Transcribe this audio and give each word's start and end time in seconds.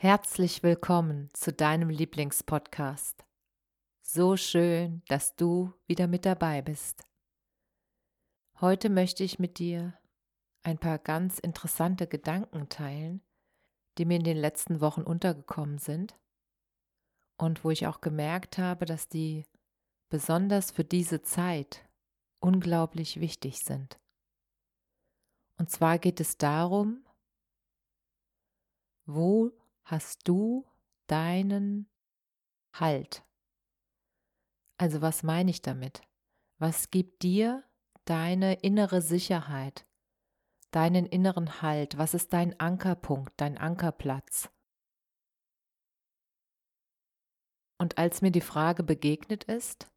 Herzlich 0.00 0.62
willkommen 0.62 1.28
zu 1.32 1.52
deinem 1.52 1.90
Lieblingspodcast. 1.90 3.24
So 4.00 4.36
schön, 4.36 5.02
dass 5.08 5.34
du 5.34 5.74
wieder 5.88 6.06
mit 6.06 6.24
dabei 6.24 6.62
bist. 6.62 7.02
Heute 8.60 8.90
möchte 8.90 9.24
ich 9.24 9.40
mit 9.40 9.58
dir 9.58 9.98
ein 10.62 10.78
paar 10.78 11.00
ganz 11.00 11.40
interessante 11.40 12.06
Gedanken 12.06 12.68
teilen, 12.68 13.22
die 13.98 14.04
mir 14.04 14.18
in 14.18 14.22
den 14.22 14.36
letzten 14.36 14.80
Wochen 14.80 15.02
untergekommen 15.02 15.78
sind 15.78 16.16
und 17.36 17.64
wo 17.64 17.70
ich 17.72 17.88
auch 17.88 18.00
gemerkt 18.00 18.56
habe, 18.56 18.84
dass 18.84 19.08
die 19.08 19.46
besonders 20.10 20.70
für 20.70 20.84
diese 20.84 21.22
Zeit 21.22 21.84
unglaublich 22.38 23.18
wichtig 23.18 23.58
sind. 23.64 23.98
Und 25.56 25.72
zwar 25.72 25.98
geht 25.98 26.20
es 26.20 26.38
darum, 26.38 27.04
wo 29.04 29.57
hast 29.90 30.28
du 30.28 30.66
deinen 31.06 31.88
Halt. 32.74 33.24
Also 34.76 35.00
was 35.00 35.22
meine 35.22 35.50
ich 35.50 35.62
damit? 35.62 36.02
Was 36.58 36.90
gibt 36.90 37.22
dir 37.22 37.64
deine 38.04 38.54
innere 38.60 39.00
Sicherheit, 39.00 39.86
deinen 40.70 41.06
inneren 41.06 41.62
Halt? 41.62 41.96
Was 41.96 42.14
ist 42.14 42.32
dein 42.32 42.58
Ankerpunkt, 42.60 43.32
dein 43.38 43.56
Ankerplatz? 43.56 44.50
Und 47.78 47.96
als 47.96 48.20
mir 48.20 48.30
die 48.30 48.40
Frage 48.40 48.82
begegnet 48.82 49.44
ist, 49.44 49.90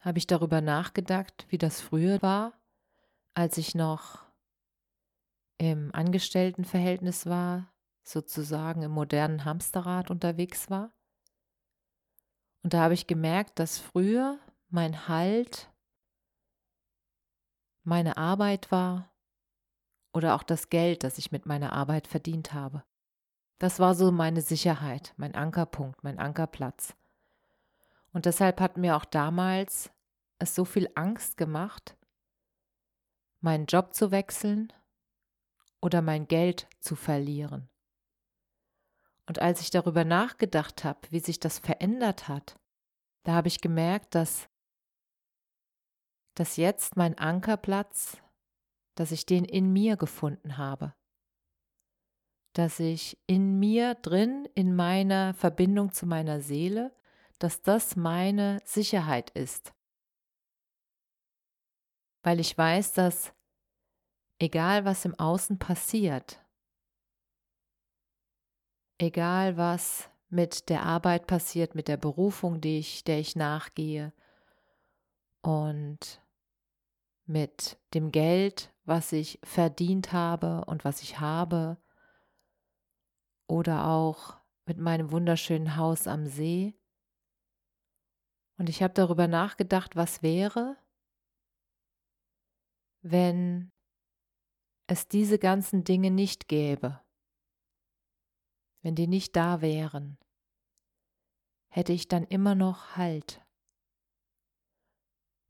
habe 0.00 0.18
ich 0.18 0.26
darüber 0.26 0.60
nachgedacht, 0.60 1.46
wie 1.48 1.58
das 1.58 1.80
früher 1.80 2.20
war, 2.22 2.60
als 3.34 3.56
ich 3.56 3.74
noch 3.74 4.26
im 5.58 5.94
Angestelltenverhältnis 5.94 7.26
war, 7.26 7.69
sozusagen 8.02 8.82
im 8.82 8.90
modernen 8.90 9.44
Hamsterrad 9.44 10.10
unterwegs 10.10 10.70
war. 10.70 10.92
Und 12.62 12.74
da 12.74 12.82
habe 12.82 12.94
ich 12.94 13.06
gemerkt, 13.06 13.58
dass 13.58 13.78
früher 13.78 14.38
mein 14.68 15.08
Halt 15.08 15.70
meine 17.82 18.16
Arbeit 18.16 18.70
war 18.70 19.10
oder 20.12 20.34
auch 20.34 20.42
das 20.42 20.68
Geld, 20.68 21.02
das 21.02 21.18
ich 21.18 21.32
mit 21.32 21.46
meiner 21.46 21.72
Arbeit 21.72 22.06
verdient 22.06 22.52
habe. 22.52 22.84
Das 23.58 23.78
war 23.78 23.94
so 23.94 24.10
meine 24.10 24.42
Sicherheit, 24.42 25.14
mein 25.16 25.34
Ankerpunkt, 25.34 26.02
mein 26.04 26.18
Ankerplatz. 26.18 26.94
Und 28.12 28.26
deshalb 28.26 28.60
hat 28.60 28.76
mir 28.76 28.96
auch 28.96 29.04
damals 29.04 29.90
es 30.38 30.54
so 30.54 30.64
viel 30.64 30.90
Angst 30.94 31.36
gemacht, 31.36 31.96
meinen 33.40 33.66
Job 33.66 33.94
zu 33.94 34.10
wechseln 34.10 34.72
oder 35.80 36.02
mein 36.02 36.26
Geld 36.26 36.68
zu 36.80 36.96
verlieren. 36.96 37.69
Und 39.30 39.38
als 39.38 39.60
ich 39.60 39.70
darüber 39.70 40.04
nachgedacht 40.04 40.82
habe, 40.82 40.98
wie 41.10 41.20
sich 41.20 41.38
das 41.38 41.60
verändert 41.60 42.26
hat, 42.26 42.58
da 43.22 43.34
habe 43.34 43.46
ich 43.46 43.60
gemerkt, 43.60 44.16
dass, 44.16 44.48
dass 46.34 46.56
jetzt 46.56 46.96
mein 46.96 47.16
Ankerplatz, 47.16 48.16
dass 48.96 49.12
ich 49.12 49.26
den 49.26 49.44
in 49.44 49.72
mir 49.72 49.96
gefunden 49.96 50.58
habe. 50.58 50.96
Dass 52.54 52.80
ich 52.80 53.22
in 53.28 53.60
mir 53.60 53.94
drin, 53.94 54.48
in 54.56 54.74
meiner 54.74 55.32
Verbindung 55.34 55.92
zu 55.92 56.06
meiner 56.06 56.40
Seele, 56.40 56.92
dass 57.38 57.62
das 57.62 57.94
meine 57.94 58.60
Sicherheit 58.64 59.30
ist. 59.30 59.72
Weil 62.24 62.40
ich 62.40 62.58
weiß, 62.58 62.94
dass 62.94 63.32
egal 64.40 64.84
was 64.84 65.04
im 65.04 65.14
Außen 65.14 65.60
passiert, 65.60 66.44
egal 69.00 69.56
was 69.56 70.10
mit 70.28 70.68
der 70.68 70.82
Arbeit 70.82 71.26
passiert, 71.26 71.74
mit 71.74 71.88
der 71.88 71.96
Berufung, 71.96 72.60
die 72.60 72.78
ich, 72.78 73.04
der 73.04 73.18
ich 73.18 73.34
nachgehe 73.34 74.12
und 75.42 76.22
mit 77.26 77.78
dem 77.94 78.12
Geld, 78.12 78.72
was 78.84 79.12
ich 79.12 79.40
verdient 79.42 80.12
habe 80.12 80.64
und 80.66 80.84
was 80.84 81.02
ich 81.02 81.20
habe 81.20 81.78
oder 83.46 83.86
auch 83.86 84.36
mit 84.66 84.78
meinem 84.78 85.10
wunderschönen 85.10 85.76
Haus 85.76 86.06
am 86.06 86.26
See. 86.26 86.74
Und 88.58 88.68
ich 88.68 88.82
habe 88.82 88.94
darüber 88.94 89.26
nachgedacht, 89.26 89.96
was 89.96 90.22
wäre, 90.22 90.76
wenn 93.02 93.72
es 94.86 95.08
diese 95.08 95.38
ganzen 95.38 95.82
Dinge 95.82 96.10
nicht 96.10 96.46
gäbe 96.46 97.00
wenn 98.82 98.94
die 98.94 99.06
nicht 99.06 99.36
da 99.36 99.60
wären, 99.60 100.18
hätte 101.68 101.92
ich 101.92 102.08
dann 102.08 102.24
immer 102.24 102.54
noch 102.54 102.96
Halt. 102.96 103.44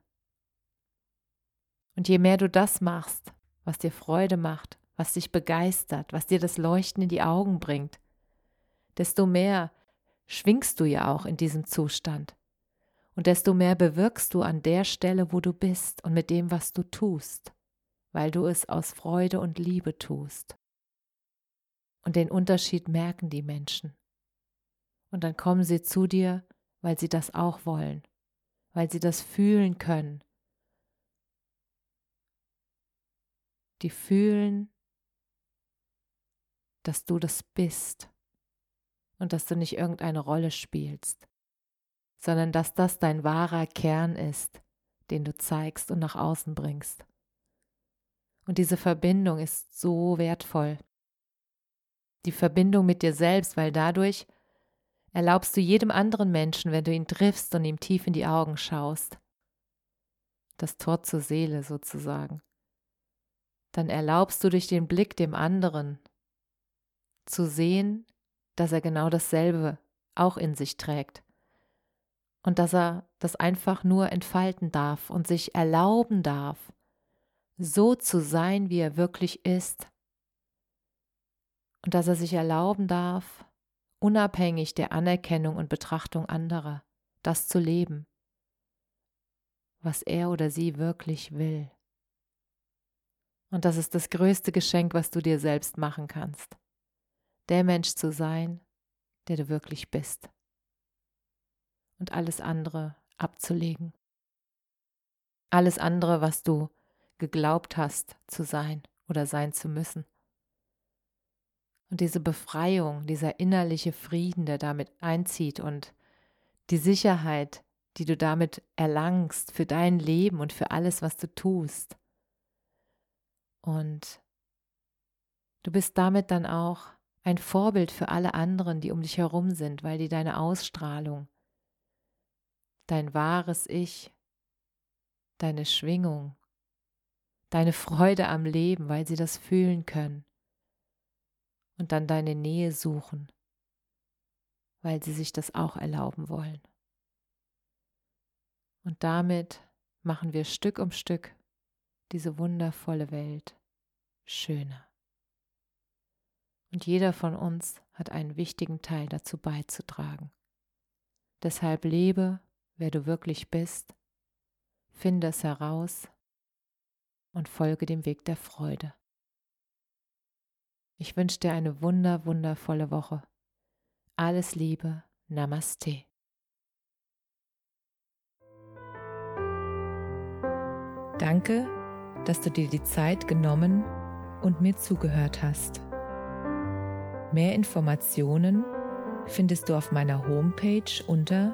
Und 1.95 2.09
je 2.09 2.17
mehr 2.17 2.37
du 2.37 2.49
das 2.49 2.81
machst, 2.81 3.31
was 3.63 3.77
dir 3.77 3.91
Freude 3.91 4.37
macht, 4.37 4.79
was 4.95 5.13
dich 5.13 5.31
begeistert, 5.31 6.11
was 6.13 6.25
dir 6.25 6.39
das 6.39 6.57
Leuchten 6.57 7.03
in 7.03 7.09
die 7.09 7.21
Augen 7.21 7.59
bringt, 7.59 7.99
desto 8.97 9.27
mehr 9.27 9.71
schwingst 10.25 10.79
du 10.79 10.85
ja 10.85 11.13
auch 11.13 11.25
in 11.25 11.37
diesem 11.37 11.65
Zustand. 11.65 12.35
Und 13.15 13.27
desto 13.27 13.53
mehr 13.53 13.75
bewirkst 13.75 14.33
du 14.33 14.41
an 14.41 14.63
der 14.63 14.83
Stelle, 14.83 15.31
wo 15.31 15.41
du 15.41 15.53
bist 15.53 16.03
und 16.03 16.13
mit 16.13 16.29
dem, 16.29 16.49
was 16.49 16.73
du 16.73 16.83
tust 16.83 17.53
weil 18.11 18.31
du 18.31 18.45
es 18.45 18.67
aus 18.67 18.91
Freude 18.91 19.39
und 19.39 19.59
Liebe 19.59 19.97
tust. 19.97 20.57
Und 22.01 22.15
den 22.15 22.31
Unterschied 22.31 22.87
merken 22.87 23.29
die 23.29 23.43
Menschen. 23.43 23.95
Und 25.11 25.23
dann 25.23 25.35
kommen 25.35 25.63
sie 25.63 25.81
zu 25.81 26.07
dir, 26.07 26.45
weil 26.81 26.97
sie 26.97 27.09
das 27.09 27.33
auch 27.33 27.65
wollen, 27.65 28.03
weil 28.73 28.89
sie 28.89 28.99
das 28.99 29.21
fühlen 29.21 29.77
können. 29.77 30.21
Die 33.81 33.89
fühlen, 33.89 34.71
dass 36.83 37.05
du 37.05 37.19
das 37.19 37.43
bist 37.43 38.09
und 39.19 39.33
dass 39.33 39.45
du 39.45 39.55
nicht 39.55 39.77
irgendeine 39.77 40.19
Rolle 40.19 40.51
spielst, 40.51 41.27
sondern 42.17 42.51
dass 42.51 42.73
das 42.73 42.99
dein 42.99 43.23
wahrer 43.23 43.67
Kern 43.67 44.15
ist, 44.15 44.61
den 45.09 45.23
du 45.23 45.35
zeigst 45.35 45.91
und 45.91 45.99
nach 45.99 46.15
außen 46.15 46.55
bringst. 46.55 47.05
Und 48.49 48.57
diese 48.57 48.77
Verbindung 48.77 49.37
ist 49.37 49.79
so 49.79 50.17
wertvoll. 50.17 50.79
Die 52.25 52.31
Verbindung 52.31 52.83
mit 52.83 53.03
dir 53.03 53.13
selbst, 53.13 53.55
weil 53.57 53.71
dadurch 53.71 54.25
erlaubst 55.13 55.55
du 55.55 55.61
jedem 55.61 55.91
anderen 55.91 56.31
Menschen, 56.31 56.71
wenn 56.71 56.83
du 56.83 56.91
ihn 56.91 57.05
triffst 57.05 57.53
und 57.53 57.63
ihm 57.63 57.79
tief 57.79 58.07
in 58.07 58.13
die 58.13 58.25
Augen 58.25 58.57
schaust, 58.57 59.19
das 60.57 60.77
Tor 60.77 61.03
zur 61.03 61.21
Seele 61.21 61.61
sozusagen, 61.61 62.41
dann 63.71 63.87
erlaubst 63.87 64.43
du 64.43 64.49
durch 64.49 64.65
den 64.65 64.87
Blick 64.87 65.15
dem 65.15 65.35
anderen 65.35 65.99
zu 67.27 67.45
sehen, 67.45 68.07
dass 68.55 68.71
er 68.71 68.81
genau 68.81 69.11
dasselbe 69.11 69.77
auch 70.15 70.37
in 70.37 70.55
sich 70.55 70.75
trägt. 70.75 71.21
Und 72.41 72.57
dass 72.57 72.73
er 72.73 73.07
das 73.19 73.35
einfach 73.35 73.83
nur 73.83 74.11
entfalten 74.11 74.71
darf 74.71 75.11
und 75.11 75.27
sich 75.27 75.53
erlauben 75.53 76.23
darf, 76.23 76.73
so 77.59 77.93
zu 77.93 78.21
sein, 78.21 78.69
wie 78.69 78.79
er 78.79 78.95
wirklich 78.95 79.45
ist. 79.45 79.91
Und 81.85 81.93
dass 81.93 82.07
er 82.07 82.15
sich 82.15 82.33
erlauben 82.33 82.87
darf, 82.87 83.45
unabhängig 83.99 84.73
der 84.73 84.93
Anerkennung 84.93 85.57
und 85.57 85.69
Betrachtung 85.69 86.25
anderer, 86.25 86.83
das 87.21 87.47
zu 87.47 87.59
leben, 87.59 88.07
was 89.81 90.01
er 90.01 90.29
oder 90.29 90.49
sie 90.49 90.77
wirklich 90.77 91.33
will. 91.33 91.69
Und 93.51 93.65
das 93.65 93.77
ist 93.77 93.93
das 93.93 94.09
größte 94.09 94.51
Geschenk, 94.51 94.93
was 94.93 95.09
du 95.09 95.21
dir 95.21 95.39
selbst 95.39 95.77
machen 95.77 96.07
kannst. 96.07 96.57
Der 97.49 97.63
Mensch 97.63 97.95
zu 97.95 98.11
sein, 98.11 98.61
der 99.27 99.37
du 99.37 99.49
wirklich 99.49 99.89
bist. 99.89 100.29
Und 101.97 102.13
alles 102.13 102.39
andere 102.39 102.95
abzulegen. 103.17 103.93
Alles 105.49 105.77
andere, 105.77 106.21
was 106.21 106.43
du 106.43 106.69
geglaubt 107.19 107.77
hast 107.77 108.17
zu 108.27 108.43
sein 108.43 108.81
oder 109.07 109.25
sein 109.25 109.53
zu 109.53 109.69
müssen. 109.69 110.05
Und 111.91 112.01
diese 112.01 112.19
Befreiung, 112.19 113.05
dieser 113.05 113.39
innerliche 113.39 113.91
Frieden, 113.91 114.45
der 114.45 114.57
damit 114.57 114.91
einzieht 115.01 115.59
und 115.59 115.93
die 116.69 116.77
Sicherheit, 116.77 117.63
die 117.97 118.05
du 118.05 118.15
damit 118.15 118.63
erlangst 118.75 119.51
für 119.51 119.65
dein 119.65 119.99
Leben 119.99 120.39
und 120.39 120.53
für 120.53 120.71
alles, 120.71 121.01
was 121.01 121.17
du 121.17 121.33
tust. 121.33 121.97
Und 123.61 124.21
du 125.63 125.71
bist 125.71 125.97
damit 125.97 126.31
dann 126.31 126.45
auch 126.45 126.87
ein 127.23 127.37
Vorbild 127.37 127.91
für 127.91 128.09
alle 128.09 128.33
anderen, 128.33 128.81
die 128.81 128.91
um 128.91 129.01
dich 129.01 129.17
herum 129.17 129.51
sind, 129.51 129.83
weil 129.83 129.97
die 129.97 130.07
deine 130.07 130.39
Ausstrahlung, 130.39 131.27
dein 132.87 133.13
wahres 133.13 133.67
Ich, 133.67 134.13
deine 135.37 135.65
Schwingung, 135.65 136.35
deine 137.49 137.73
Freude 137.73 138.27
am 138.27 138.45
Leben, 138.45 138.89
weil 138.89 139.07
sie 139.07 139.15
das 139.15 139.37
fühlen 139.37 139.85
können. 139.85 140.25
Und 141.77 141.91
dann 141.91 142.07
deine 142.07 142.35
Nähe 142.35 142.71
suchen, 142.71 143.31
weil 144.81 145.01
sie 145.01 145.13
sich 145.13 145.31
das 145.31 145.55
auch 145.55 145.77
erlauben 145.77 146.27
wollen. 146.27 146.61
Und 148.83 149.03
damit 149.03 149.61
machen 150.01 150.33
wir 150.33 150.43
Stück 150.43 150.79
um 150.79 150.91
Stück 150.91 151.33
diese 152.11 152.37
wundervolle 152.37 153.11
Welt 153.11 153.55
schöner. 154.25 154.85
Und 156.71 156.85
jeder 156.85 157.13
von 157.13 157.35
uns 157.35 157.81
hat 157.93 158.11
einen 158.11 158.35
wichtigen 158.35 158.81
Teil 158.81 159.07
dazu 159.07 159.37
beizutragen. 159.37 160.31
Deshalb 161.41 161.85
lebe, 161.85 162.39
wer 162.75 162.91
du 162.91 163.05
wirklich 163.05 163.49
bist, 163.49 163.95
finde 164.91 165.27
es 165.27 165.43
heraus 165.43 166.09
und 167.33 167.47
folge 167.47 167.85
dem 167.85 168.05
Weg 168.05 168.25
der 168.25 168.35
Freude. 168.35 168.93
Ich 170.97 171.15
wünsche 171.15 171.39
dir 171.39 171.53
eine 171.53 171.81
wunder, 171.81 172.25
wundervolle 172.25 172.91
Woche. 172.91 173.23
Alles 174.15 174.55
Liebe, 174.55 175.03
Namaste. 175.27 176.03
Danke, 181.17 181.67
dass 182.25 182.41
du 182.41 182.49
dir 182.49 182.67
die 182.69 182.83
Zeit 182.83 183.27
genommen 183.27 183.83
und 184.41 184.61
mir 184.61 184.75
zugehört 184.75 185.43
hast. 185.43 185.81
Mehr 187.31 187.53
Informationen 187.53 188.65
findest 189.27 189.69
du 189.69 189.75
auf 189.75 189.91
meiner 189.91 190.27
Homepage 190.27 191.03
unter 191.07 191.53